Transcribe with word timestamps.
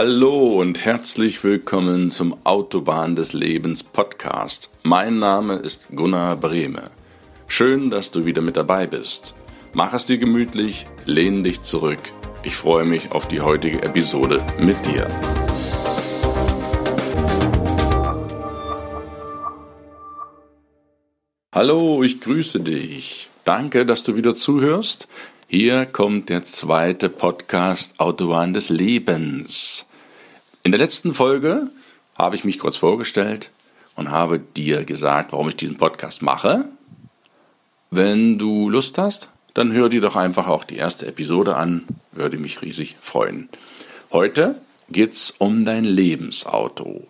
Hallo 0.00 0.60
und 0.60 0.84
herzlich 0.84 1.42
willkommen 1.42 2.12
zum 2.12 2.36
Autobahn 2.46 3.16
des 3.16 3.32
Lebens 3.32 3.82
Podcast. 3.82 4.70
Mein 4.84 5.18
Name 5.18 5.54
ist 5.54 5.88
Gunnar 5.92 6.36
Brehme. 6.36 6.92
Schön, 7.48 7.90
dass 7.90 8.12
du 8.12 8.24
wieder 8.24 8.40
mit 8.40 8.56
dabei 8.56 8.86
bist. 8.86 9.34
Mach 9.74 9.92
es 9.94 10.04
dir 10.04 10.18
gemütlich, 10.18 10.86
lehn 11.04 11.42
dich 11.42 11.62
zurück. 11.62 11.98
Ich 12.44 12.54
freue 12.54 12.84
mich 12.84 13.10
auf 13.10 13.26
die 13.26 13.40
heutige 13.40 13.82
Episode 13.82 14.40
mit 14.60 14.76
dir. 14.86 15.10
Hallo, 21.52 22.04
ich 22.04 22.20
grüße 22.20 22.60
dich. 22.60 23.28
Danke, 23.44 23.84
dass 23.84 24.04
du 24.04 24.14
wieder 24.14 24.36
zuhörst. 24.36 25.08
Hier 25.48 25.86
kommt 25.86 26.28
der 26.28 26.44
zweite 26.44 27.08
Podcast 27.08 27.98
Autobahn 27.98 28.52
des 28.52 28.68
Lebens. 28.68 29.87
In 30.68 30.72
der 30.72 30.80
letzten 30.80 31.14
Folge 31.14 31.70
habe 32.14 32.36
ich 32.36 32.44
mich 32.44 32.58
kurz 32.58 32.76
vorgestellt 32.76 33.52
und 33.96 34.10
habe 34.10 34.38
dir 34.38 34.84
gesagt, 34.84 35.32
warum 35.32 35.48
ich 35.48 35.56
diesen 35.56 35.78
Podcast 35.78 36.20
mache. 36.20 36.66
Wenn 37.90 38.36
du 38.38 38.68
Lust 38.68 38.98
hast, 38.98 39.30
dann 39.54 39.72
hör 39.72 39.88
dir 39.88 40.02
doch 40.02 40.14
einfach 40.14 40.46
auch 40.46 40.64
die 40.64 40.76
erste 40.76 41.06
Episode 41.06 41.56
an. 41.56 41.86
Würde 42.12 42.36
mich 42.36 42.60
riesig 42.60 42.96
freuen. 43.00 43.48
Heute 44.12 44.56
geht's 44.90 45.30
um 45.30 45.64
dein 45.64 45.84
Lebensauto. 45.84 47.06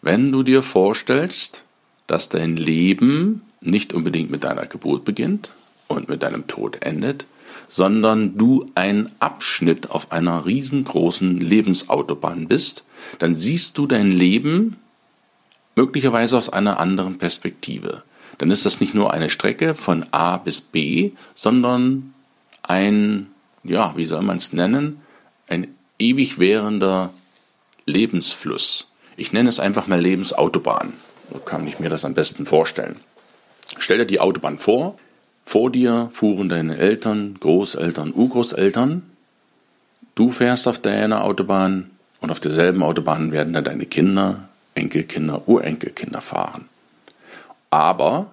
Wenn 0.00 0.32
du 0.32 0.42
dir 0.42 0.62
vorstellst, 0.62 1.64
dass 2.06 2.30
dein 2.30 2.56
Leben 2.56 3.42
nicht 3.60 3.92
unbedingt 3.92 4.30
mit 4.30 4.42
deiner 4.42 4.64
Geburt 4.64 5.04
beginnt 5.04 5.50
und 5.86 6.08
mit 6.08 6.22
deinem 6.22 6.46
Tod 6.46 6.78
endet, 6.80 7.26
sondern 7.68 8.36
du 8.36 8.66
ein 8.74 9.10
Abschnitt 9.18 9.90
auf 9.90 10.12
einer 10.12 10.46
riesengroßen 10.46 11.38
Lebensautobahn 11.40 12.48
bist, 12.48 12.84
dann 13.18 13.36
siehst 13.36 13.78
du 13.78 13.86
dein 13.86 14.10
Leben 14.10 14.76
möglicherweise 15.74 16.36
aus 16.36 16.48
einer 16.48 16.80
anderen 16.80 17.18
Perspektive. 17.18 18.02
Dann 18.38 18.50
ist 18.50 18.66
das 18.66 18.80
nicht 18.80 18.94
nur 18.94 19.12
eine 19.12 19.30
Strecke 19.30 19.74
von 19.74 20.06
A 20.10 20.36
bis 20.36 20.60
B, 20.60 21.12
sondern 21.34 22.14
ein, 22.62 23.28
ja, 23.62 23.94
wie 23.96 24.06
soll 24.06 24.22
man 24.22 24.38
es 24.38 24.52
nennen, 24.52 25.00
ein 25.48 25.68
ewig 25.98 26.38
währender 26.38 27.12
Lebensfluss. 27.86 28.88
Ich 29.16 29.32
nenne 29.32 29.48
es 29.48 29.60
einfach 29.60 29.86
mal 29.86 30.00
Lebensautobahn. 30.00 30.92
So 31.32 31.38
kann 31.38 31.66
ich 31.66 31.78
mir 31.78 31.88
das 31.88 32.04
am 32.04 32.14
besten 32.14 32.46
vorstellen. 32.46 32.96
Stell 33.78 33.98
dir 33.98 34.06
die 34.06 34.20
Autobahn 34.20 34.58
vor, 34.58 34.98
vor 35.46 35.70
dir 35.70 36.10
fuhren 36.12 36.48
deine 36.48 36.76
Eltern, 36.76 37.36
Großeltern, 37.38 38.12
Urgroßeltern. 38.12 39.02
Du 40.16 40.30
fährst 40.30 40.66
auf 40.66 40.80
deiner 40.80 41.22
Autobahn 41.22 41.92
und 42.20 42.32
auf 42.32 42.40
derselben 42.40 42.82
Autobahn 42.82 43.30
werden 43.30 43.52
dann 43.52 43.62
deine 43.62 43.86
Kinder, 43.86 44.48
Enkelkinder, 44.74 45.46
Urenkelkinder 45.46 46.20
fahren. 46.20 46.68
Aber 47.70 48.32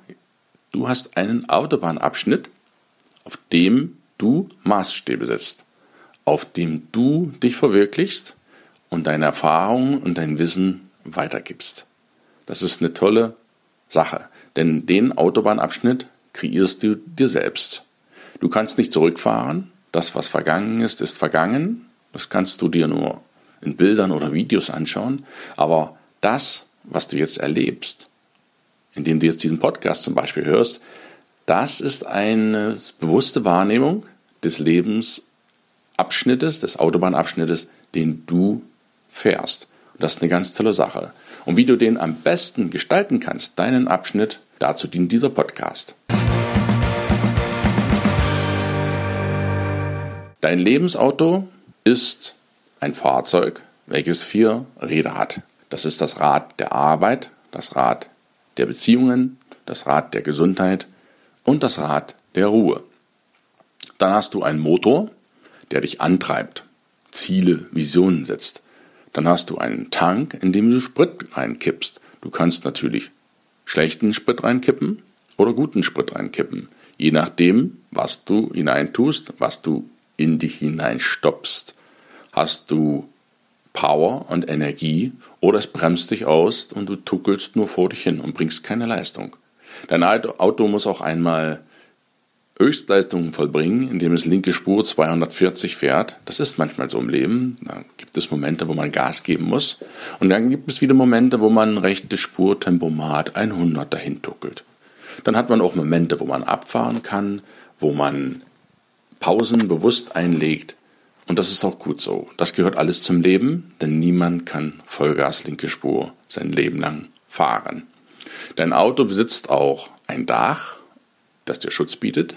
du 0.71 0.89
hast 0.89 1.15
einen 1.15 1.47
Autobahnabschnitt, 1.49 2.49
auf 3.25 3.37
dem 3.51 3.99
du 4.17 4.49
Maßstäbe 4.63 5.27
setzt, 5.27 5.65
auf 6.25 6.51
dem 6.51 6.87
du 6.91 7.31
dich 7.43 7.55
verwirklichst 7.55 8.35
und 8.89 9.05
deine 9.05 9.25
Erfahrungen 9.25 9.99
und 9.99 10.17
dein 10.17 10.39
Wissen 10.39 10.89
weitergibst. 11.03 11.85
Das 12.47 12.63
ist 12.63 12.81
eine 12.81 12.93
tolle 12.93 13.35
Sache, 13.87 14.29
denn 14.55 14.87
den 14.87 15.15
Autobahnabschnitt 15.15 16.07
kreierst 16.33 16.83
du 16.83 16.95
dir 16.95 17.29
selbst. 17.29 17.83
Du 18.39 18.49
kannst 18.49 18.77
nicht 18.77 18.91
zurückfahren. 18.91 19.71
Das, 19.91 20.15
was 20.15 20.27
vergangen 20.27 20.81
ist, 20.81 21.01
ist 21.01 21.17
vergangen. 21.17 21.85
Das 22.11 22.29
kannst 22.29 22.61
du 22.61 22.67
dir 22.67 22.87
nur 22.87 23.21
in 23.61 23.77
Bildern 23.77 24.11
oder 24.11 24.33
Videos 24.33 24.69
anschauen. 24.69 25.25
Aber 25.55 25.97
das, 26.21 26.67
was 26.83 27.07
du 27.07 27.17
jetzt 27.17 27.37
erlebst, 27.37 28.07
indem 28.95 29.19
du 29.19 29.27
jetzt 29.27 29.43
diesen 29.43 29.59
Podcast 29.59 30.03
zum 30.03 30.15
Beispiel 30.15 30.45
hörst, 30.45 30.81
das 31.45 31.81
ist 31.81 32.05
eine 32.05 32.75
bewusste 32.99 33.45
Wahrnehmung 33.45 34.05
des 34.43 34.59
Lebensabschnittes, 34.59 36.61
des 36.61 36.77
Autobahnabschnittes, 36.77 37.67
den 37.95 38.25
du 38.25 38.61
fährst. 39.09 39.67
Und 39.93 40.03
das 40.03 40.15
ist 40.15 40.21
eine 40.21 40.29
ganz 40.29 40.53
tolle 40.53 40.73
Sache. 40.73 41.13
Und 41.45 41.57
wie 41.57 41.65
du 41.65 41.75
den 41.75 41.97
am 41.97 42.15
besten 42.15 42.69
gestalten 42.69 43.19
kannst, 43.19 43.59
deinen 43.59 43.87
Abschnitt, 43.87 44.39
dazu 44.59 44.87
dient 44.87 45.11
dieser 45.11 45.29
Podcast. 45.29 45.95
Dein 50.43 50.59
Lebensauto 50.59 51.47
ist 51.85 52.35
ein 52.81 52.95
Fahrzeug, 52.95 53.61
welches 53.85 54.23
vier 54.23 54.65
Räder 54.81 55.17
hat. 55.17 55.39
Das 55.69 55.85
ist 55.85 56.01
das 56.01 56.19
Rad 56.19 56.59
der 56.59 56.73
Arbeit, 56.73 57.31
das 57.51 57.77
Rad 57.77 58.09
der 58.57 58.65
Beziehungen, 58.65 59.37
das 59.65 59.87
Rad 59.87 60.13
der 60.13 60.21
Gesundheit 60.21 60.85
und 61.45 61.63
das 61.63 61.79
Rad 61.79 62.15
der 62.35 62.47
Ruhe. 62.47 62.83
Dann 63.99 64.11
hast 64.11 64.33
du 64.33 64.43
einen 64.43 64.59
Motor, 64.59 65.11
der 65.71 65.79
dich 65.79 66.01
antreibt, 66.01 66.65
Ziele, 67.09 67.65
Visionen 67.71 68.25
setzt. 68.25 68.63
Dann 69.13 69.29
hast 69.29 69.49
du 69.49 69.59
einen 69.59 69.91
Tank, 69.91 70.37
in 70.41 70.51
dem 70.51 70.69
du 70.69 70.81
Sprit 70.81 71.25
reinkippst. 71.37 72.01
Du 72.19 72.29
kannst 72.29 72.65
natürlich 72.65 73.11
schlechten 73.63 74.13
Sprit 74.13 74.43
reinkippen 74.43 75.03
oder 75.37 75.53
guten 75.53 75.83
Sprit 75.83 76.13
reinkippen, 76.13 76.67
je 76.97 77.11
nachdem, 77.11 77.77
was 77.91 78.25
du 78.25 78.51
hineintust, 78.53 79.35
was 79.37 79.61
du 79.61 79.89
in 80.17 80.39
dich 80.39 80.55
hineinstopfst, 80.55 81.75
hast 82.31 82.71
du 82.71 83.09
Power 83.73 84.29
und 84.29 84.49
Energie 84.49 85.13
oder 85.39 85.57
es 85.57 85.67
bremst 85.67 86.11
dich 86.11 86.25
aus 86.25 86.71
und 86.71 86.87
du 86.87 86.95
tuckelst 86.95 87.55
nur 87.55 87.67
vor 87.67 87.89
dich 87.89 88.03
hin 88.03 88.19
und 88.19 88.33
bringst 88.33 88.63
keine 88.63 88.85
Leistung. 88.85 89.35
Dein 89.87 90.03
Auto 90.03 90.67
muss 90.67 90.85
auch 90.85 91.01
einmal 91.01 91.61
Höchstleistungen 92.59 93.31
vollbringen, 93.31 93.89
indem 93.89 94.13
es 94.13 94.25
linke 94.25 94.53
Spur 94.53 94.85
240 94.85 95.75
fährt. 95.75 96.17
Das 96.25 96.39
ist 96.39 96.59
manchmal 96.59 96.89
so 96.89 96.99
im 96.99 97.09
Leben. 97.09 97.55
Da 97.63 97.83
gibt 97.97 98.15
es 98.15 98.29
Momente, 98.29 98.67
wo 98.67 98.73
man 98.75 98.91
Gas 98.91 99.23
geben 99.23 99.45
muss. 99.45 99.79
Und 100.19 100.29
dann 100.29 100.51
gibt 100.51 100.71
es 100.71 100.79
wieder 100.79 100.93
Momente, 100.93 101.41
wo 101.41 101.49
man 101.49 101.79
rechte 101.79 102.15
Spur 102.15 102.59
Tempomat 102.59 103.35
100 103.35 103.91
dahin 103.91 104.21
tuckelt. 104.21 104.63
Dann 105.23 105.35
hat 105.35 105.49
man 105.49 105.61
auch 105.61 105.73
Momente, 105.73 106.19
wo 106.19 106.25
man 106.25 106.43
abfahren 106.43 107.01
kann, 107.01 107.41
wo 107.79 107.91
man 107.91 108.43
Pausen 109.23 109.69
bewusst 109.69 110.17
einlegt. 110.17 110.75
Und 111.29 111.39
das 111.39 111.49
ist 111.49 111.63
auch 111.63 111.79
gut 111.79 112.01
so. 112.01 112.29
Das 112.35 112.55
gehört 112.55 112.75
alles 112.75 113.03
zum 113.03 113.21
Leben, 113.21 113.71
denn 113.79 113.97
niemand 113.97 114.45
kann 114.45 114.83
Vollgas 114.85 115.45
linke 115.45 115.69
Spur 115.69 116.11
sein 116.27 116.51
Leben 116.51 116.81
lang 116.81 117.07
fahren. 117.25 117.87
Dein 118.57 118.73
Auto 118.73 119.05
besitzt 119.05 119.49
auch 119.49 119.91
ein 120.07 120.25
Dach, 120.25 120.81
das 121.45 121.59
dir 121.59 121.71
Schutz 121.71 121.95
bietet. 121.95 122.35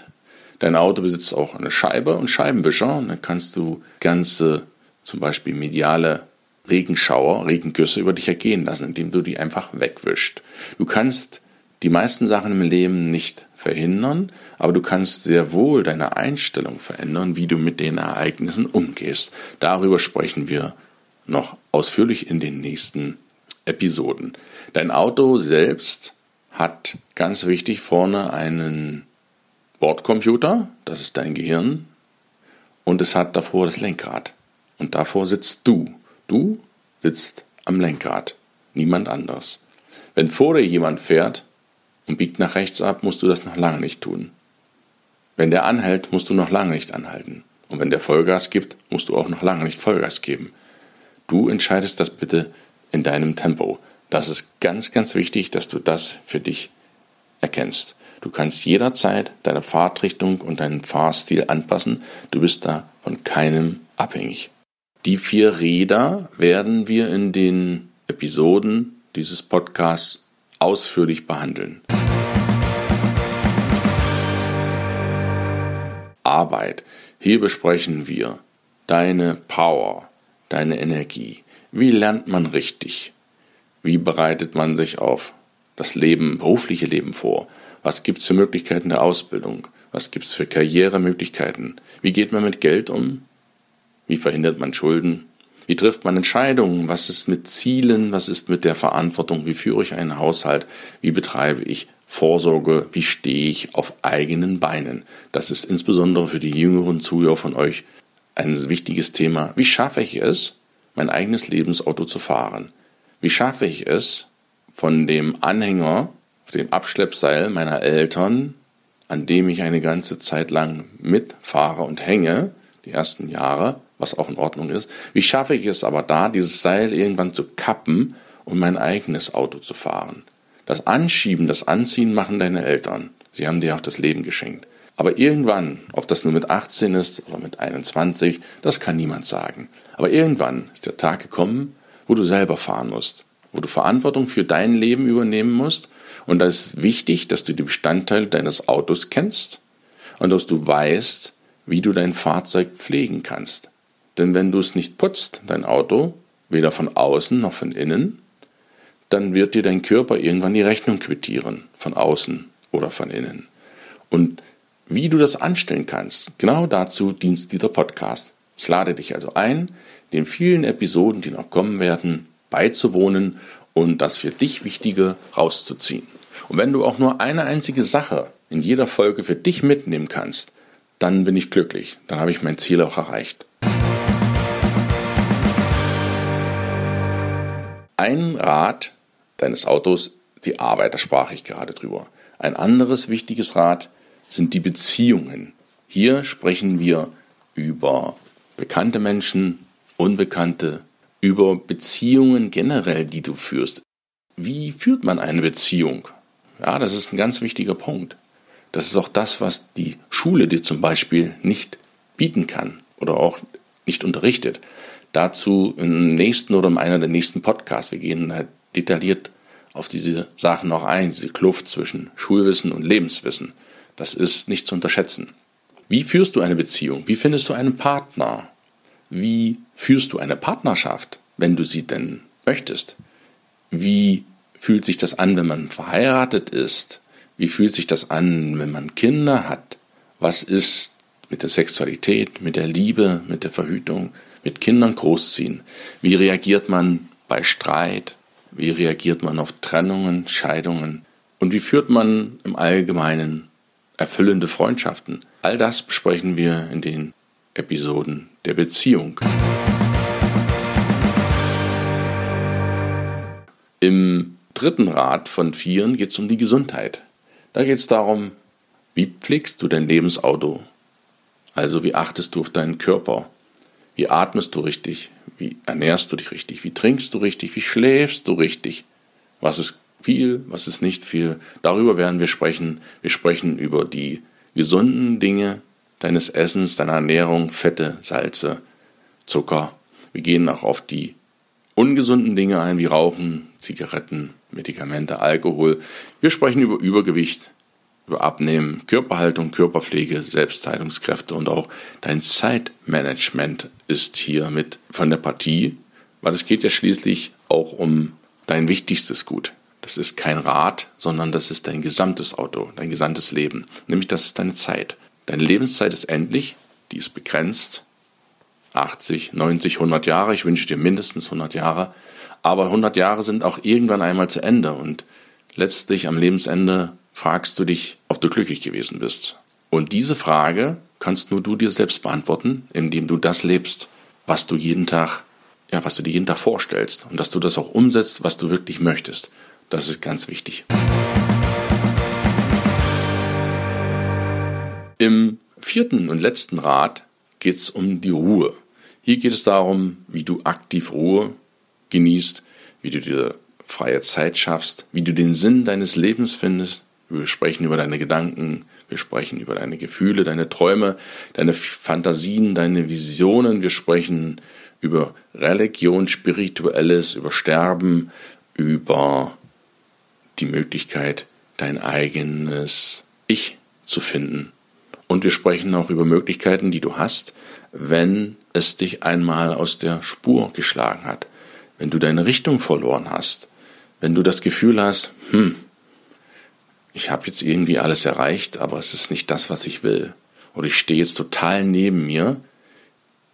Dein 0.59 0.77
Auto 0.77 1.01
besitzt 1.01 1.33
auch 1.35 1.55
eine 1.55 1.71
Scheibe 1.71 2.15
und 2.15 2.29
Scheibenwischer. 2.29 2.95
Und 2.95 3.09
dann 3.09 3.21
kannst 3.21 3.57
du 3.57 3.83
ganze, 3.99 4.65
zum 5.03 5.19
Beispiel 5.19 5.55
mediale 5.55 6.23
Regenschauer, 6.69 7.47
Regengüsse 7.47 7.99
über 7.99 8.13
dich 8.13 8.29
ergehen 8.29 8.63
lassen, 8.63 8.85
indem 8.85 9.11
du 9.11 9.21
die 9.21 9.37
einfach 9.37 9.71
wegwischt. 9.73 10.41
Du 10.77 10.85
kannst 10.85 11.41
die 11.83 11.89
meisten 11.89 12.27
Sachen 12.27 12.51
im 12.51 12.61
Leben 12.61 13.11
nicht 13.11 13.45
verhindern, 13.55 14.31
aber 14.57 14.73
du 14.73 14.81
kannst 14.81 15.23
sehr 15.23 15.51
wohl 15.51 15.83
deine 15.83 16.17
Einstellung 16.17 16.79
verändern, 16.79 17.35
wie 17.35 17.47
du 17.47 17.57
mit 17.57 17.79
den 17.79 17.97
Ereignissen 17.97 18.65
umgehst. 18.65 19.31
Darüber 19.59 19.99
sprechen 19.99 20.47
wir 20.49 20.73
noch 21.25 21.57
ausführlich 21.71 22.29
in 22.29 22.39
den 22.39 22.61
nächsten 22.61 23.17
Episoden. 23.65 24.33
Dein 24.73 24.91
Auto 24.91 25.37
selbst 25.37 26.13
hat 26.51 26.97
ganz 27.15 27.45
wichtig 27.45 27.79
vorne 27.81 28.33
einen 28.33 29.03
Bordcomputer, 29.79 30.69
das 30.85 31.01
ist 31.01 31.17
dein 31.17 31.35
Gehirn, 31.35 31.85
und 32.83 33.01
es 33.01 33.15
hat 33.15 33.35
davor 33.35 33.65
das 33.65 33.79
Lenkrad. 33.79 34.33
Und 34.77 34.95
davor 34.95 35.25
sitzt 35.25 35.61
du. 35.67 35.93
Du 36.27 36.59
sitzt 36.99 37.43
am 37.65 37.79
Lenkrad, 37.79 38.35
niemand 38.73 39.09
anders. 39.09 39.59
Wenn 40.15 40.27
vor 40.27 40.55
dir 40.55 40.65
jemand 40.65 40.99
fährt, 40.99 41.43
und 42.07 42.17
biegt 42.17 42.39
nach 42.39 42.55
rechts 42.55 42.81
ab, 42.81 43.03
musst 43.03 43.21
du 43.21 43.27
das 43.27 43.45
noch 43.45 43.55
lange 43.55 43.79
nicht 43.79 44.01
tun. 44.01 44.31
Wenn 45.35 45.51
der 45.51 45.65
anhält, 45.65 46.11
musst 46.11 46.29
du 46.29 46.33
noch 46.33 46.49
lange 46.49 46.73
nicht 46.73 46.93
anhalten. 46.93 47.43
Und 47.69 47.79
wenn 47.79 47.89
der 47.89 47.99
Vollgas 47.99 48.49
gibt, 48.49 48.77
musst 48.89 49.09
du 49.09 49.17
auch 49.17 49.29
noch 49.29 49.43
lange 49.43 49.63
nicht 49.63 49.77
Vollgas 49.77 50.21
geben. 50.21 50.51
Du 51.27 51.49
entscheidest 51.49 51.99
das 51.99 52.09
bitte 52.09 52.51
in 52.91 53.03
deinem 53.03 53.35
Tempo. 53.35 53.79
Das 54.09 54.29
ist 54.29 54.59
ganz, 54.61 54.91
ganz 54.91 55.15
wichtig, 55.15 55.51
dass 55.51 55.67
du 55.67 55.79
das 55.79 56.17
für 56.25 56.39
dich 56.39 56.71
erkennst. 57.41 57.95
Du 58.21 58.29
kannst 58.29 58.65
jederzeit 58.65 59.31
deine 59.43 59.61
Fahrtrichtung 59.61 60.41
und 60.41 60.59
deinen 60.59 60.83
Fahrstil 60.83 61.45
anpassen. 61.47 62.03
Du 62.31 62.39
bist 62.39 62.65
da 62.65 62.89
von 63.03 63.23
keinem 63.23 63.81
abhängig. 63.95 64.49
Die 65.05 65.17
vier 65.17 65.59
Räder 65.59 66.29
werden 66.37 66.87
wir 66.87 67.09
in 67.09 67.31
den 67.31 67.89
Episoden 68.07 69.01
dieses 69.15 69.43
Podcasts 69.43 70.23
ausführlich 70.59 71.27
behandeln. 71.27 71.81
Arbeit. 76.23 76.83
Hier 77.19 77.39
besprechen 77.39 78.07
wir 78.07 78.39
deine 78.85 79.35
Power, 79.35 80.09
deine 80.49 80.79
Energie. 80.79 81.43
Wie 81.71 81.91
lernt 81.91 82.27
man 82.27 82.45
richtig? 82.45 83.13
Wie 83.81 83.97
bereitet 83.97 84.55
man 84.55 84.75
sich 84.75 84.99
auf 84.99 85.33
das 85.75 85.95
Leben, 85.95 86.37
berufliche 86.37 86.85
Leben 86.85 87.13
vor? 87.13 87.47
Was 87.83 88.03
gibt 88.03 88.19
es 88.19 88.25
für 88.25 88.33
Möglichkeiten 88.33 88.89
der 88.89 89.01
Ausbildung? 89.01 89.67
Was 89.91 90.11
gibt 90.11 90.25
es 90.25 90.33
für 90.33 90.45
Karrieremöglichkeiten? 90.45 91.79
Wie 92.01 92.11
geht 92.11 92.31
man 92.31 92.43
mit 92.43 92.59
Geld 92.59 92.89
um? 92.89 93.23
Wie 94.07 94.17
verhindert 94.17 94.59
man 94.59 94.73
Schulden? 94.73 95.25
Wie 95.67 95.75
trifft 95.75 96.05
man 96.05 96.15
Entscheidungen? 96.15 96.87
Was 96.87 97.09
ist 97.09 97.27
mit 97.27 97.47
Zielen? 97.47 98.13
Was 98.13 98.29
ist 98.29 98.47
mit 98.47 98.63
der 98.63 98.73
Verantwortung? 98.73 99.45
Wie 99.45 99.53
führe 99.53 99.83
ich 99.83 99.93
einen 99.93 100.17
Haushalt? 100.17 100.65
Wie 101.01 101.11
betreibe 101.11 101.61
ich 101.63 101.87
Vorsorge? 102.07 102.87
Wie 102.93 103.01
stehe 103.01 103.49
ich 103.49 103.75
auf 103.75 103.93
eigenen 104.01 104.59
Beinen? 104.59 105.03
Das 105.33 105.51
ist 105.51 105.65
insbesondere 105.65 106.29
für 106.29 106.39
die 106.39 106.57
jüngeren 106.57 107.01
Zuhörer 107.01 107.35
von 107.35 107.53
euch 107.53 107.83
ein 108.33 108.69
wichtiges 108.69 109.11
Thema. 109.11 109.51
Wie 109.57 109.65
schaffe 109.65 110.01
ich 110.01 110.21
es, 110.21 110.55
mein 110.95 111.09
eigenes 111.09 111.49
Lebensauto 111.49 112.05
zu 112.05 112.17
fahren? 112.17 112.71
Wie 113.19 113.29
schaffe 113.29 113.65
ich 113.65 113.87
es, 113.87 114.27
von 114.73 115.05
dem 115.05 115.37
Anhänger, 115.41 116.13
dem 116.53 116.71
Abschleppseil 116.71 117.49
meiner 117.49 117.81
Eltern, 117.81 118.53
an 119.09 119.25
dem 119.25 119.49
ich 119.49 119.63
eine 119.63 119.81
ganze 119.81 120.17
Zeit 120.17 120.49
lang 120.49 120.85
mitfahre 120.99 121.83
und 121.83 121.99
hänge, 121.99 122.51
die 122.85 122.91
ersten 122.91 123.27
Jahre, 123.27 123.81
was 123.97 124.17
auch 124.17 124.29
in 124.29 124.37
Ordnung 124.37 124.69
ist. 124.69 124.89
Wie 125.13 125.21
schaffe 125.21 125.55
ich 125.55 125.65
es 125.65 125.83
aber 125.83 126.03
da, 126.03 126.29
dieses 126.29 126.61
Seil 126.61 126.93
irgendwann 126.93 127.33
zu 127.33 127.43
kappen 127.43 128.15
und 128.45 128.59
mein 128.59 128.77
eigenes 128.77 129.33
Auto 129.33 129.59
zu 129.59 129.73
fahren? 129.73 130.23
Das 130.65 130.85
Anschieben, 130.85 131.47
das 131.47 131.67
Anziehen 131.67 132.13
machen 132.13 132.39
deine 132.39 132.63
Eltern. 132.63 133.11
Sie 133.31 133.47
haben 133.47 133.61
dir 133.61 133.75
auch 133.75 133.81
das 133.81 133.97
Leben 133.97 134.23
geschenkt. 134.23 134.67
Aber 134.97 135.19
irgendwann, 135.19 135.79
ob 135.93 136.07
das 136.07 136.23
nur 136.23 136.33
mit 136.33 136.49
18 136.49 136.95
ist 136.95 137.23
oder 137.27 137.37
mit 137.37 137.59
21, 137.59 138.41
das 138.63 138.79
kann 138.79 138.97
niemand 138.97 139.25
sagen. 139.25 139.69
Aber 139.93 140.09
irgendwann 140.09 140.71
ist 140.73 140.87
der 140.87 140.97
Tag 140.97 141.21
gekommen, 141.21 141.75
wo 142.07 142.15
du 142.15 142.23
selber 142.23 142.57
fahren 142.57 142.89
musst, 142.89 143.25
wo 143.53 143.61
du 143.61 143.67
Verantwortung 143.67 144.27
für 144.27 144.43
dein 144.43 144.73
Leben 144.73 145.07
übernehmen 145.07 145.51
musst. 145.51 145.89
Und 146.25 146.39
da 146.39 146.47
ist 146.47 146.81
wichtig, 146.81 147.27
dass 147.27 147.43
du 147.43 147.53
die 147.53 147.63
Bestandteile 147.63 148.27
deines 148.27 148.67
Autos 148.67 149.09
kennst 149.09 149.61
und 150.19 150.31
dass 150.31 150.47
du 150.47 150.65
weißt, 150.65 151.33
wie 151.67 151.81
du 151.81 151.93
dein 151.93 152.13
Fahrzeug 152.13 152.71
pflegen 152.75 153.21
kannst. 153.21 153.69
Denn 154.17 154.33
wenn 154.33 154.51
du 154.51 154.59
es 154.59 154.75
nicht 154.75 154.97
putzt, 154.97 155.41
dein 155.45 155.63
Auto, 155.63 156.13
weder 156.49 156.71
von 156.71 156.95
außen 156.95 157.39
noch 157.39 157.53
von 157.53 157.71
innen, 157.71 158.19
dann 159.09 159.33
wird 159.33 159.55
dir 159.55 159.61
dein 159.61 159.81
Körper 159.81 160.17
irgendwann 160.17 160.53
die 160.53 160.61
Rechnung 160.61 160.99
quittieren, 160.99 161.63
von 161.77 161.93
außen 161.93 162.45
oder 162.71 162.89
von 162.89 163.09
innen. 163.09 163.47
Und 164.09 164.41
wie 164.87 165.09
du 165.09 165.17
das 165.17 165.35
anstellen 165.35 165.85
kannst, 165.85 166.37
genau 166.37 166.65
dazu 166.65 167.11
dient 167.11 167.51
dieser 167.51 167.69
Podcast. 167.69 168.33
Ich 168.57 168.67
lade 168.67 168.93
dich 168.93 169.13
also 169.13 169.33
ein, 169.33 169.69
den 170.13 170.25
vielen 170.25 170.63
Episoden, 170.63 171.21
die 171.21 171.31
noch 171.31 171.49
kommen 171.49 171.79
werden, 171.79 172.27
beizuwohnen 172.49 173.37
und 173.73 173.99
das 173.99 174.17
für 174.17 174.31
dich 174.31 174.63
Wichtige 174.63 175.15
rauszuziehen. 175.35 176.07
Und 176.49 176.57
wenn 176.57 176.71
du 176.71 176.85
auch 176.85 176.97
nur 176.97 177.19
eine 177.21 177.43
einzige 177.43 177.83
Sache 177.83 178.31
in 178.49 178.61
jeder 178.61 178.87
Folge 178.87 179.23
für 179.23 179.35
dich 179.35 179.61
mitnehmen 179.61 180.07
kannst, 180.07 180.51
dann 180.99 181.25
bin 181.25 181.35
ich 181.35 181.51
glücklich, 181.51 181.97
dann 182.07 182.19
habe 182.19 182.31
ich 182.31 182.41
mein 182.41 182.57
Ziel 182.57 182.81
auch 182.81 182.97
erreicht. 182.97 183.45
Ein 187.99 188.35
Rad 188.35 188.91
deines 189.37 189.65
Autos, 189.65 190.13
die 190.45 190.59
Arbeit, 190.59 190.93
da 190.93 190.99
sprach 190.99 191.31
ich 191.31 191.43
gerade 191.43 191.73
drüber. 191.73 192.05
Ein 192.37 192.55
anderes 192.55 193.09
wichtiges 193.09 193.55
Rad 193.55 193.89
sind 194.29 194.53
die 194.53 194.59
Beziehungen. 194.59 195.53
Hier 195.87 196.23
sprechen 196.23 196.79
wir 196.79 197.09
über 197.55 198.15
bekannte 198.55 198.99
Menschen, 198.99 199.65
unbekannte, 199.97 200.81
über 201.21 201.55
Beziehungen 201.55 202.51
generell, 202.51 203.05
die 203.05 203.23
du 203.23 203.33
führst. 203.33 203.81
Wie 204.35 204.71
führt 204.71 205.03
man 205.03 205.17
eine 205.17 205.41
Beziehung? 205.41 206.07
Ja, 206.59 206.77
das 206.77 206.93
ist 206.93 207.11
ein 207.11 207.17
ganz 207.17 207.41
wichtiger 207.41 207.73
Punkt. 207.73 208.15
Das 208.71 208.85
ist 208.85 208.95
auch 208.95 209.07
das, 209.07 209.41
was 209.41 209.63
die 209.75 209.97
Schule 210.11 210.47
dir 210.47 210.61
zum 210.61 210.81
Beispiel 210.81 211.33
nicht 211.41 211.79
bieten 212.15 212.45
kann 212.45 212.83
oder 212.97 213.17
auch 213.17 213.39
nicht 213.87 214.03
unterrichtet. 214.03 214.59
Dazu 215.17 215.73
im 215.77 216.13
nächsten 216.13 216.53
oder 216.53 216.67
in 216.69 216.77
einer 216.77 216.99
der 216.99 217.09
nächsten 217.09 217.41
Podcasts. 217.41 217.91
Wir 217.91 217.97
gehen 217.97 218.31
halt 218.31 218.49
detailliert 218.75 219.31
auf 219.73 219.87
diese 219.87 220.27
Sachen 220.37 220.69
noch 220.69 220.83
ein, 220.83 221.09
diese 221.09 221.29
Kluft 221.29 221.67
zwischen 221.67 222.11
Schulwissen 222.15 222.71
und 222.71 222.83
Lebenswissen. 222.85 223.53
Das 223.95 224.13
ist 224.13 224.47
nicht 224.47 224.67
zu 224.67 224.75
unterschätzen. 224.75 225.33
Wie 225.89 226.03
führst 226.03 226.35
du 226.35 226.41
eine 226.41 226.55
Beziehung? 226.55 227.01
Wie 227.07 227.15
findest 227.15 227.49
du 227.49 227.53
einen 227.53 227.77
Partner? 227.77 228.47
Wie 229.09 229.57
führst 229.75 230.13
du 230.13 230.19
eine 230.19 230.35
Partnerschaft, 230.35 231.17
wenn 231.37 231.55
du 231.55 231.63
sie 231.63 231.81
denn 231.81 232.21
möchtest? 232.45 232.95
Wie 233.71 234.23
fühlt 234.59 234.85
sich 234.85 234.97
das 234.97 235.17
an, 235.17 235.35
wenn 235.35 235.47
man 235.47 235.71
verheiratet 235.71 236.51
ist? 236.51 237.01
Wie 237.37 237.47
fühlt 237.47 237.73
sich 237.73 237.87
das 237.87 238.11
an, 238.11 238.59
wenn 238.59 238.69
man 238.69 238.93
Kinder 238.93 239.49
hat? 239.49 239.77
Was 240.19 240.43
ist 240.43 240.93
mit 241.29 241.41
der 241.41 241.49
Sexualität, 241.49 242.39
mit 242.43 242.55
der 242.55 242.67
Liebe, 242.67 243.21
mit 243.27 243.43
der 243.43 243.51
Verhütung? 243.51 244.13
Mit 244.47 244.61
Kindern 244.61 244.95
großziehen? 244.95 245.61
Wie 246.01 246.15
reagiert 246.15 246.69
man 246.69 247.09
bei 247.27 247.43
Streit? 247.43 248.15
Wie 248.51 248.69
reagiert 248.69 249.21
man 249.21 249.39
auf 249.39 249.51
Trennungen, 249.59 250.25
Scheidungen? 250.29 251.05
Und 251.39 251.51
wie 251.51 251.59
führt 251.59 251.89
man 251.89 252.39
im 252.45 252.55
Allgemeinen 252.55 253.49
erfüllende 253.97 254.47
Freundschaften? 254.47 255.25
All 255.41 255.57
das 255.57 255.81
besprechen 255.81 256.37
wir 256.37 256.69
in 256.71 256.79
den 256.79 257.13
Episoden 257.55 258.29
der 258.45 258.53
Beziehung. 258.53 259.19
Im 263.81 264.37
dritten 264.53 264.87
Rat 264.87 265.27
von 265.27 265.53
vieren 265.53 265.97
geht 265.97 266.11
es 266.11 266.19
um 266.19 266.29
die 266.29 266.37
Gesundheit. 266.37 267.01
Da 267.51 267.65
geht 267.65 267.79
es 267.79 267.87
darum, 267.87 268.31
wie 268.95 269.07
pflegst 269.07 269.61
du 269.61 269.67
dein 269.67 269.89
Lebensauto? 269.89 270.63
Also 271.53 271.83
wie 271.83 271.95
achtest 271.95 272.33
du 272.35 272.39
auf 272.39 272.49
deinen 272.49 272.77
Körper? 272.77 273.29
Wie 273.97 274.09
atmest 274.09 274.55
du 274.55 274.61
richtig? 274.61 275.09
Wie 275.37 275.57
ernährst 275.65 276.11
du 276.11 276.15
dich 276.15 276.31
richtig? 276.31 276.63
Wie 276.63 276.73
trinkst 276.73 277.13
du 277.13 277.17
richtig? 277.17 277.55
Wie 277.55 277.61
schläfst 277.61 278.27
du 278.27 278.33
richtig? 278.33 278.85
Was 279.41 279.59
ist 279.59 279.75
viel? 280.01 280.43
Was 280.47 280.67
ist 280.67 280.81
nicht 280.81 281.03
viel? 281.03 281.39
Darüber 281.63 281.97
werden 281.97 282.19
wir 282.19 282.27
sprechen. 282.27 282.79
Wir 283.01 283.09
sprechen 283.09 283.57
über 283.57 283.85
die 283.85 284.21
gesunden 284.55 285.19
Dinge 285.19 285.61
deines 285.99 286.29
Essens, 286.29 286.75
deiner 286.75 286.93
Ernährung, 286.93 287.49
Fette, 287.49 287.97
Salze, 288.01 288.61
Zucker. 289.25 289.75
Wir 290.13 290.21
gehen 290.21 290.47
auch 290.47 290.63
auf 290.63 290.85
die 290.85 291.15
ungesunden 291.73 292.35
Dinge 292.35 292.61
ein, 292.61 292.77
wie 292.77 292.85
Rauchen, 292.85 293.49
Zigaretten, 293.57 294.35
Medikamente, 294.51 295.19
Alkohol. 295.19 295.79
Wir 296.21 296.29
sprechen 296.29 296.61
über 296.61 296.79
Übergewicht, 296.79 297.49
über 298.07 298.21
Abnehmen, 298.21 298.83
Körperhaltung, 298.87 299.51
Körperpflege, 299.51 300.21
Selbstheilungskräfte 300.21 301.35
und 301.35 301.49
auch 301.49 301.67
dein 302.01 302.21
Zeitmanagement 302.21 303.69
ist 303.87 304.15
hier 304.15 304.49
mit 304.49 304.79
von 304.89 305.09
der 305.09 305.17
Partie, 305.17 305.77
weil 306.21 306.33
es 306.33 306.45
geht 306.45 306.63
ja 306.63 306.69
schließlich 306.69 307.33
auch 307.49 307.73
um 307.73 308.13
dein 308.45 308.69
wichtigstes 308.69 309.25
Gut. 309.25 309.53
Das 309.81 309.97
ist 309.97 310.15
kein 310.17 310.37
Rad, 310.37 310.89
sondern 310.97 311.31
das 311.31 311.51
ist 311.51 311.67
dein 311.67 311.81
gesamtes 311.81 312.37
Auto, 312.37 312.71
dein 312.75 312.89
gesamtes 312.89 313.31
Leben. 313.31 313.65
Nämlich 313.87 314.07
das 314.07 314.25
ist 314.25 314.39
deine 314.39 314.53
Zeit. 314.53 314.97
Deine 315.25 315.43
Lebenszeit 315.43 315.93
ist 315.93 316.05
endlich, 316.05 316.55
die 316.91 316.97
ist 316.97 317.13
begrenzt. 317.13 317.83
80, 318.73 319.33
90, 319.33 319.75
100 319.75 320.05
Jahre, 320.05 320.33
ich 320.33 320.45
wünsche 320.45 320.67
dir 320.67 320.77
mindestens 320.77 321.25
100 321.25 321.53
Jahre. 321.53 321.93
Aber 322.43 322.65
100 322.65 322.95
Jahre 322.95 323.23
sind 323.23 323.43
auch 323.43 323.59
irgendwann 323.63 324.01
einmal 324.01 324.29
zu 324.29 324.41
Ende 324.41 324.73
und 324.73 325.03
letztlich 325.55 326.07
am 326.07 326.17
Lebensende 326.17 326.93
fragst 327.17 327.57
du 327.57 327.65
dich, 327.65 327.97
ob 328.09 328.21
du 328.21 328.29
glücklich 328.29 328.61
gewesen 328.61 328.99
bist. 328.99 329.37
Und 329.71 329.91
diese 329.91 330.15
Frage 330.15 330.77
kannst 330.99 331.31
nur 331.31 331.41
du 331.41 331.55
dir 331.55 331.71
selbst 331.71 332.03
beantworten, 332.03 332.67
indem 332.73 333.07
du 333.07 333.17
das 333.17 333.41
lebst, 333.41 333.87
was 334.27 334.45
du 334.45 334.55
jeden 334.55 334.85
Tag, 334.85 335.23
ja, 335.71 335.83
was 335.83 335.95
du 335.95 336.03
dir 336.03 336.11
jeden 336.11 336.27
Tag 336.27 336.37
vorstellst 336.37 337.07
und 337.09 337.19
dass 337.19 337.31
du 337.31 337.39
das 337.39 337.57
auch 337.57 337.73
umsetzt, 337.73 338.23
was 338.23 338.37
du 338.37 338.51
wirklich 338.51 338.79
möchtest. 338.79 339.31
Das 339.71 339.89
ist 339.89 339.99
ganz 339.99 340.27
wichtig. 340.27 340.65
Im 344.99 345.39
vierten 345.59 346.09
und 346.09 346.21
letzten 346.21 346.59
Rat 346.59 347.03
geht 347.39 347.55
es 347.55 347.71
um 347.71 347.99
die 347.99 348.11
Ruhe. 348.11 348.53
Hier 349.01 349.17
geht 349.17 349.33
es 349.33 349.41
darum, 349.41 349.97
wie 350.07 350.23
du 350.23 350.41
aktiv 350.43 350.91
Ruhe 350.91 351.33
genießt, 351.89 352.43
wie 352.83 352.91
du 352.91 353.01
dir 353.01 353.35
freie 353.65 354.01
Zeit 354.01 354.37
schaffst, 354.37 354.85
wie 354.91 355.01
du 355.01 355.15
den 355.15 355.33
Sinn 355.33 355.65
deines 355.65 355.95
Lebens 355.95 356.35
findest, 356.35 356.83
wir 357.09 357.27
sprechen 357.27 357.63
über 357.63 357.77
deine 357.77 357.97
Gedanken, 357.97 358.65
wir 358.89 358.97
sprechen 358.97 359.39
über 359.39 359.55
deine 359.55 359.77
Gefühle, 359.77 360.23
deine 360.23 360.49
Träume, 360.49 360.97
deine 361.33 361.53
Fantasien, 361.53 362.55
deine 362.55 362.89
Visionen. 362.89 363.61
Wir 363.61 363.69
sprechen 363.69 364.41
über 364.81 365.13
Religion, 365.33 366.07
Spirituelles, 366.07 367.15
über 367.15 367.31
Sterben, 367.31 368.11
über 368.55 369.37
die 370.39 370.45
Möglichkeit, 370.45 371.25
dein 371.57 371.79
eigenes 371.79 373.05
Ich 373.27 373.57
zu 373.83 373.99
finden. 373.99 374.51
Und 375.07 375.23
wir 375.23 375.31
sprechen 375.31 375.73
auch 375.75 375.89
über 375.89 376.05
Möglichkeiten, 376.05 376.71
die 376.71 376.81
du 376.81 376.97
hast, 376.97 377.33
wenn 377.71 378.35
es 378.53 378.75
dich 378.75 379.03
einmal 379.03 379.53
aus 379.53 379.77
der 379.77 380.01
Spur 380.03 380.51
geschlagen 380.53 381.05
hat. 381.05 381.27
wenn 381.77 381.89
du 381.89 381.99
deine 381.99 382.25
Richtung 382.25 382.59
verloren 382.59 383.11
hast, 383.11 383.49
wenn 384.01 384.15
du 384.15 384.23
das 384.23 384.41
Gefühl 384.41 384.81
hast, 384.81 385.13
hm, 385.29 385.55
ich 386.97 387.11
habe 387.11 387.27
jetzt 387.27 387.43
irgendwie 387.43 387.77
alles 387.77 388.05
erreicht, 388.05 388.57
aber 388.57 388.79
es 388.79 388.95
ist 388.95 389.11
nicht 389.11 389.29
das, 389.29 389.51
was 389.51 389.67
ich 389.67 389.83
will. 389.83 390.15
Oder 390.55 390.65
ich 390.65 390.75
stehe 390.75 390.97
jetzt 390.97 391.15
total 391.15 391.63
neben 391.63 392.07
mir, 392.07 392.41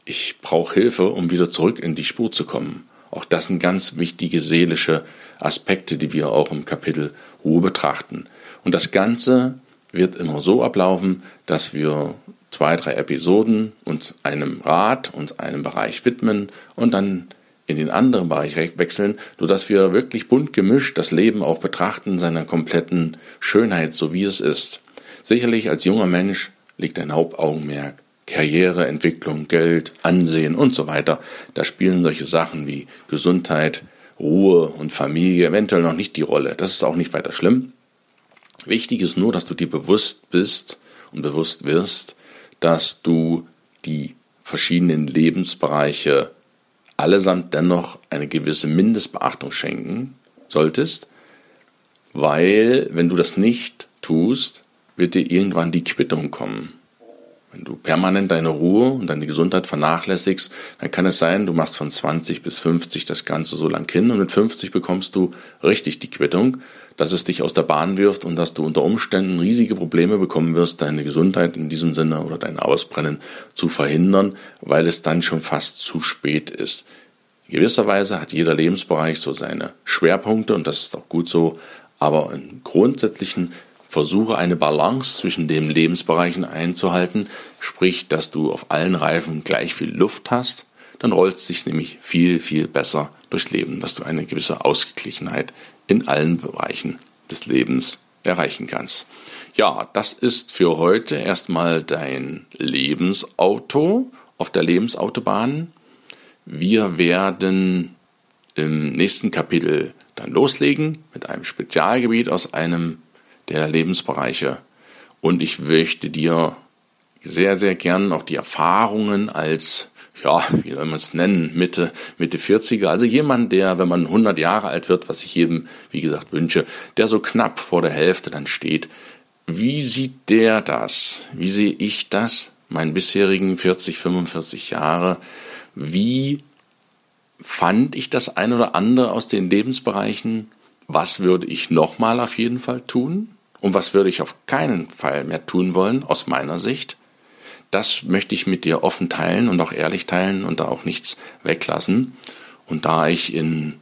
ich 0.04 0.36
brauche 0.42 0.74
Hilfe, 0.74 1.08
um 1.08 1.32
wieder 1.32 1.50
zurück 1.50 1.80
in 1.80 1.96
die 1.96 2.04
Spur 2.04 2.30
zu 2.30 2.44
kommen. 2.44 2.90
Auch 3.10 3.24
das 3.24 3.46
sind 3.46 3.60
ganz 3.60 3.96
wichtige 3.96 4.42
seelische 4.42 5.06
Aspekte, 5.40 5.98
die 5.98 6.12
wir 6.12 6.30
auch 6.30 6.52
im 6.52 6.66
Kapitel 6.66 7.14
Ruhe 7.46 7.62
betrachten. 7.62 8.26
Und 8.66 8.74
das 8.74 8.92
Ganze 8.92 9.60
wird 9.94 10.18
immer 10.18 10.42
so 10.42 10.62
ablaufen, 10.62 11.24
dass 11.46 11.74
wir 11.74 12.16
zwei, 12.52 12.76
drei 12.76 12.96
Episoden 12.96 13.72
uns 13.86 14.14
einem 14.24 14.60
Rat, 14.60 15.14
uns 15.14 15.40
einem 15.40 15.64
Bereich 15.64 16.04
widmen 16.04 16.52
und 16.76 16.94
dann 16.94 17.30
in 17.74 17.88
den 17.88 17.90
anderen 17.90 18.30
Bereich 18.30 18.56
wechseln, 18.56 19.20
sodass 19.40 19.70
wir 19.70 19.94
wirklich 19.94 20.28
bunt 20.28 20.54
gemischt 20.54 20.98
das 20.98 21.12
Leben 21.12 21.44
auch 21.44 21.60
betrachten, 21.60 22.20
seiner 22.20 22.46
kompletten 22.46 23.18
Schönheit, 23.40 23.94
so 23.94 24.14
wie 24.14 24.24
es 24.24 24.40
ist. 24.40 24.80
Sicherlich 25.22 25.70
als 25.70 25.84
junger 25.84 26.06
Mensch 26.06 26.52
liegt 26.78 27.00
ein 27.00 27.14
Hauptaugenmerk 27.14 27.96
Karriere, 28.26 28.88
Entwicklung, 28.88 29.48
Geld, 29.48 29.94
Ansehen 30.02 30.56
und 30.56 30.74
so 30.74 30.88
weiter. 30.88 31.20
Da 31.54 31.64
spielen 31.64 32.04
solche 32.04 32.26
Sachen 32.26 32.68
wie 32.68 32.88
Gesundheit, 33.10 33.84
Ruhe 34.20 34.70
und 34.70 34.92
Familie 34.92 35.48
eventuell 35.48 35.82
noch 35.82 35.94
nicht 35.94 36.16
die 36.16 36.22
Rolle. 36.22 36.56
Das 36.56 36.72
ist 36.72 36.84
auch 36.84 36.96
nicht 36.96 37.14
weiter 37.14 37.32
schlimm. 37.32 37.74
Wichtig 38.66 39.02
ist 39.02 39.18
nur, 39.18 39.34
dass 39.34 39.46
du 39.46 39.54
dir 39.54 39.70
bewusst 39.70 40.30
bist 40.30 40.80
und 41.12 41.22
bewusst 41.22 41.66
wirst, 41.66 42.16
dass 42.60 43.02
du 43.02 43.48
die 43.84 44.16
verschiedenen 44.44 45.08
Lebensbereiche 45.08 46.32
allesamt 46.98 47.54
dennoch 47.54 48.00
eine 48.10 48.28
gewisse 48.28 48.68
Mindestbeachtung 48.68 49.52
schenken 49.52 50.16
solltest, 50.48 51.08
weil 52.14 52.88
wenn 52.92 53.10
du 53.10 53.16
das 53.16 53.38
nicht 53.38 53.88
tust, 54.02 54.64
wird 54.96 55.16
dir 55.16 55.30
irgendwann 55.30 55.72
die 55.72 55.84
Quittung 55.84 56.30
kommen. 56.30 56.74
Wenn 57.54 57.66
du 57.66 57.76
permanent 57.76 58.32
deine 58.32 58.50
Ruhe 58.50 58.90
und 58.90 59.08
deine 59.08 59.28
Gesundheit 59.28 59.68
vernachlässigst, 59.68 60.52
dann 60.80 60.90
kann 60.90 61.06
es 61.06 61.20
sein, 61.20 61.46
du 61.46 61.54
machst 61.54 61.78
von 61.78 61.92
20 61.92 62.42
bis 62.42 62.58
50 62.58 63.06
das 63.06 63.26
Ganze 63.26 63.56
so 63.56 63.70
lang 63.70 63.90
hin 63.92 64.10
und 64.10 64.18
mit 64.18 64.32
50 64.32 64.72
bekommst 64.72 65.16
du 65.16 65.30
richtig 65.62 66.00
die 66.00 66.10
Quittung, 66.10 66.58
dass 66.98 67.12
es 67.12 67.26
dich 67.26 67.44
aus 67.44 67.54
der 67.54 67.62
Bahn 67.62 67.98
wirft 67.98 68.26
und 68.26 68.38
dass 68.38 68.56
du 68.56 68.66
unter 68.66 68.82
Umständen 68.82 69.40
riesige 69.40 69.76
Probleme 69.76 70.18
bekommen 70.18 70.56
wirst, 70.56 70.82
deine 70.82 71.04
Gesundheit 71.04 71.56
in 71.56 71.70
diesem 71.70 71.94
Sinne 71.94 72.24
oder 72.24 72.40
dein 72.40 72.58
Ausbrennen 72.58 73.20
zu 73.54 73.70
verhindern, 73.70 74.36
weil 74.62 74.88
es 74.88 75.04
dann 75.04 75.22
schon 75.22 75.42
fast 75.42 75.78
zu 75.78 76.02
spät 76.02 76.50
ist. 76.50 76.86
In 77.48 77.58
gewisser 77.58 77.86
Weise 77.86 78.20
hat 78.20 78.34
jeder 78.34 78.56
Lebensbereich 78.56 79.20
so 79.20 79.32
seine 79.32 79.74
Schwerpunkte 79.84 80.56
und 80.56 80.66
das 80.66 80.80
ist 80.80 80.98
auch 80.98 81.08
gut 81.08 81.30
so, 81.30 81.60
aber 82.00 82.32
im 82.34 82.62
Grundsätzlichen 82.64 83.52
versuche 83.94 84.38
eine 84.38 84.56
Balance 84.56 85.18
zwischen 85.18 85.48
den 85.48 85.70
Lebensbereichen 85.70 86.44
einzuhalten, 86.44 87.28
sprich, 87.60 88.08
dass 88.08 88.32
du 88.32 88.52
auf 88.52 88.66
allen 88.70 88.96
Reifen 88.96 89.44
gleich 89.44 89.76
viel 89.76 89.96
Luft 89.96 90.32
hast, 90.32 90.66
dann 90.98 91.12
rollt 91.12 91.36
es 91.36 91.48
sich 91.48 91.66
nämlich 91.68 92.00
viel, 92.02 92.40
viel 92.40 92.68
besser 92.68 93.12
durchs 93.30 93.52
Leben, 93.52 93.80
dass 93.80 93.94
du 93.94 94.04
eine 94.04 94.26
gewisse 94.26 94.66
Ausgeglichenheit 94.66 95.54
in 95.86 96.08
allen 96.08 96.38
Bereichen 96.38 96.98
des 97.30 97.46
Lebens 97.46 98.00
erreichen 98.24 98.66
kannst. 98.66 99.06
Ja, 99.54 99.88
das 99.94 100.14
ist 100.14 100.52
für 100.52 100.78
heute 100.78 101.18
erstmal 101.18 101.84
dein 101.84 102.48
Lebensauto 102.54 104.12
auf 104.40 104.50
der 104.50 104.64
Lebensautobahn. 104.64 105.72
Wir 106.46 106.98
werden 106.98 107.96
im 108.56 108.94
nächsten 108.94 109.30
Kapitel 109.30 109.94
dann 110.16 110.32
loslegen 110.32 110.98
mit 111.14 111.30
einem 111.30 111.44
Spezialgebiet 111.44 112.30
aus 112.30 112.56
einem 112.56 113.03
der 113.50 113.70
Lebensbereiche. 113.70 114.60
Und 115.22 115.42
ich 115.42 115.60
möchte 115.60 116.10
dir 116.10 116.56
sehr, 117.22 117.58
sehr 117.58 117.76
gern 117.76 118.12
auch 118.12 118.24
die 118.24 118.36
Erfahrungen 118.36 119.30
als, 119.30 119.90
ja, 120.24 120.44
wie 120.64 120.74
soll 120.74 120.86
man 120.86 120.96
es 120.96 121.14
nennen, 121.14 121.52
Mitte, 121.56 121.94
Mitte 122.18 122.38
40er, 122.38 122.88
also 122.88 123.06
jemand, 123.06 123.52
der, 123.52 123.80
wenn 123.80 123.88
man 123.88 124.06
100 124.06 124.38
Jahre 124.38 124.68
alt 124.68 124.90
wird, 124.90 125.08
was 125.08 125.24
ich 125.24 125.36
jedem, 125.36 125.68
wie 125.92 126.02
gesagt, 126.02 126.34
wünsche, 126.34 126.66
der 126.98 127.08
so 127.08 127.20
knapp 127.20 127.60
vor 127.60 127.82
der 127.82 127.92
Hälfte 127.92 128.30
dann 128.30 128.48
steht, 128.48 128.90
wie 129.46 129.82
sieht 129.84 130.30
der 130.30 130.62
das? 130.62 131.22
Wie 131.34 131.50
sehe 131.50 131.74
ich 131.74 132.10
das? 132.10 132.54
Meinen 132.70 132.94
bisherigen 132.94 133.58
40, 133.58 133.98
45 133.98 134.70
Jahre? 134.70 135.18
Wie 135.76 136.40
fand 137.42 137.96
ich 137.96 138.10
das 138.10 138.38
ein 138.38 138.54
oder 138.54 138.74
andere 138.74 139.12
aus 139.12 139.28
den 139.28 139.50
Lebensbereichen? 139.50 140.50
Was 140.88 141.20
würde 141.20 141.48
ich 141.48 141.70
nochmal 141.70 142.20
auf 142.20 142.38
jeden 142.38 142.60
Fall 142.60 142.82
tun? 142.82 143.33
Und 143.64 143.74
was 143.74 143.94
würde 143.94 144.10
ich 144.10 144.22
auf 144.22 144.36
keinen 144.46 144.90
Fall 144.90 145.24
mehr 145.24 145.46
tun 145.46 145.74
wollen, 145.74 146.04
aus 146.04 146.28
meiner 146.28 146.60
Sicht? 146.60 146.98
Das 147.72 148.04
möchte 148.04 148.36
ich 148.36 148.46
mit 148.46 148.66
dir 148.66 148.84
offen 148.84 149.08
teilen 149.08 149.48
und 149.48 149.62
auch 149.62 149.72
ehrlich 149.72 150.06
teilen 150.06 150.44
und 150.44 150.60
da 150.60 150.66
auch 150.66 150.84
nichts 150.84 151.16
weglassen. 151.44 152.18
Und 152.66 152.84
da 152.84 153.08
ich 153.08 153.34
in, 153.34 153.76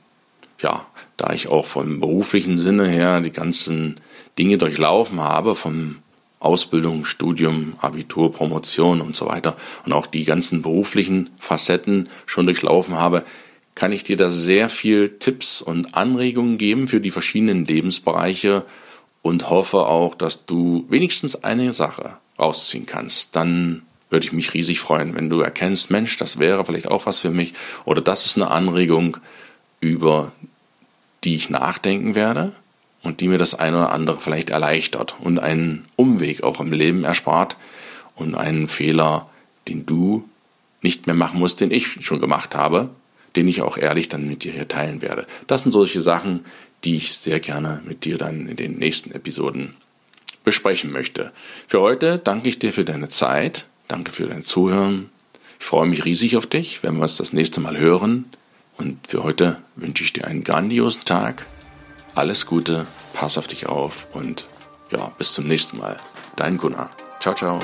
ja, 0.59 0.85
da 1.17 1.33
ich 1.33 1.47
auch 1.47 1.65
vom 1.65 1.99
beruflichen 1.99 2.59
Sinne 2.59 2.87
her 2.87 3.21
die 3.21 3.31
ganzen 3.31 3.95
Dinge 4.37 4.59
durchlaufen 4.59 5.19
habe, 5.19 5.55
vom 5.55 5.97
Ausbildung, 6.39 7.03
Studium, 7.03 7.73
Abitur, 7.81 8.31
Promotion 8.31 9.01
und 9.01 9.15
so 9.15 9.25
weiter 9.25 9.57
und 9.83 9.93
auch 9.93 10.05
die 10.05 10.25
ganzen 10.25 10.61
beruflichen 10.61 11.31
Facetten 11.39 12.07
schon 12.27 12.45
durchlaufen 12.45 12.99
habe, 12.99 13.23
kann 13.73 13.91
ich 13.91 14.03
dir 14.03 14.15
da 14.15 14.29
sehr 14.29 14.69
viel 14.69 15.17
Tipps 15.17 15.59
und 15.59 15.95
Anregungen 15.95 16.59
geben 16.59 16.87
für 16.87 17.01
die 17.01 17.09
verschiedenen 17.09 17.65
Lebensbereiche 17.65 18.63
und 19.21 19.49
hoffe 19.49 19.85
auch, 19.85 20.15
dass 20.15 20.45
du 20.45 20.85
wenigstens 20.89 21.43
eine 21.43 21.73
Sache 21.73 22.17
rausziehen 22.39 22.85
kannst. 22.85 23.35
Dann 23.35 23.83
würde 24.09 24.25
ich 24.25 24.33
mich 24.33 24.53
riesig 24.53 24.79
freuen, 24.79 25.15
wenn 25.15 25.29
du 25.29 25.39
erkennst, 25.41 25.89
Mensch, 25.89 26.17
das 26.17 26.39
wäre 26.39 26.65
vielleicht 26.65 26.87
auch 26.87 27.05
was 27.05 27.19
für 27.19 27.31
mich 27.31 27.53
oder 27.85 28.01
das 28.01 28.25
ist 28.25 28.35
eine 28.35 28.51
Anregung, 28.51 29.17
über 29.79 30.31
die 31.23 31.35
ich 31.35 31.49
nachdenken 31.49 32.15
werde 32.15 32.53
und 33.03 33.21
die 33.21 33.27
mir 33.27 33.37
das 33.37 33.55
eine 33.55 33.77
oder 33.77 33.93
andere 33.93 34.19
vielleicht 34.19 34.49
erleichtert 34.49 35.15
und 35.19 35.39
einen 35.39 35.83
Umweg 35.95 36.43
auch 36.43 36.59
im 36.59 36.71
Leben 36.71 37.03
erspart 37.03 37.57
und 38.15 38.35
einen 38.35 38.67
Fehler, 38.67 39.29
den 39.67 39.85
du 39.85 40.27
nicht 40.81 41.07
mehr 41.07 41.15
machen 41.15 41.39
musst, 41.39 41.59
den 41.61 41.71
ich 41.71 42.05
schon 42.05 42.19
gemacht 42.19 42.55
habe, 42.55 42.89
den 43.35 43.47
ich 43.47 43.61
auch 43.61 43.77
ehrlich 43.77 44.09
dann 44.09 44.27
mit 44.27 44.43
dir 44.43 44.51
hier 44.51 44.67
teilen 44.67 45.01
werde. 45.01 45.25
Das 45.47 45.61
sind 45.61 45.71
solche 45.71 46.01
Sachen, 46.01 46.45
die 46.83 46.95
ich 46.95 47.13
sehr 47.13 47.39
gerne 47.39 47.81
mit 47.85 48.05
dir 48.05 48.17
dann 48.17 48.47
in 48.47 48.55
den 48.55 48.77
nächsten 48.77 49.11
Episoden 49.11 49.75
besprechen 50.43 50.91
möchte. 50.91 51.31
Für 51.67 51.81
heute 51.81 52.17
danke 52.17 52.49
ich 52.49 52.59
dir 52.59 52.73
für 52.73 52.85
deine 52.85 53.09
Zeit, 53.09 53.67
danke 53.87 54.11
für 54.11 54.27
dein 54.27 54.41
Zuhören. 54.41 55.09
Ich 55.59 55.65
freue 55.65 55.87
mich 55.87 56.05
riesig 56.05 56.37
auf 56.37 56.47
dich, 56.47 56.81
wenn 56.81 56.95
wir 56.95 57.03
uns 57.03 57.17
das 57.17 57.33
nächste 57.33 57.61
Mal 57.61 57.77
hören. 57.77 58.25
Und 58.77 59.07
für 59.07 59.23
heute 59.23 59.61
wünsche 59.75 60.03
ich 60.03 60.13
dir 60.13 60.25
einen 60.25 60.43
grandiosen 60.43 61.05
Tag. 61.05 61.45
Alles 62.15 62.47
Gute, 62.47 62.87
pass 63.13 63.37
auf 63.37 63.47
dich 63.47 63.67
auf 63.67 64.07
und 64.13 64.47
ja, 64.91 65.09
bis 65.17 65.33
zum 65.33 65.45
nächsten 65.45 65.77
Mal. 65.77 65.97
Dein 66.35 66.57
Gunnar. 66.57 66.89
Ciao, 67.19 67.35
ciao. 67.35 67.59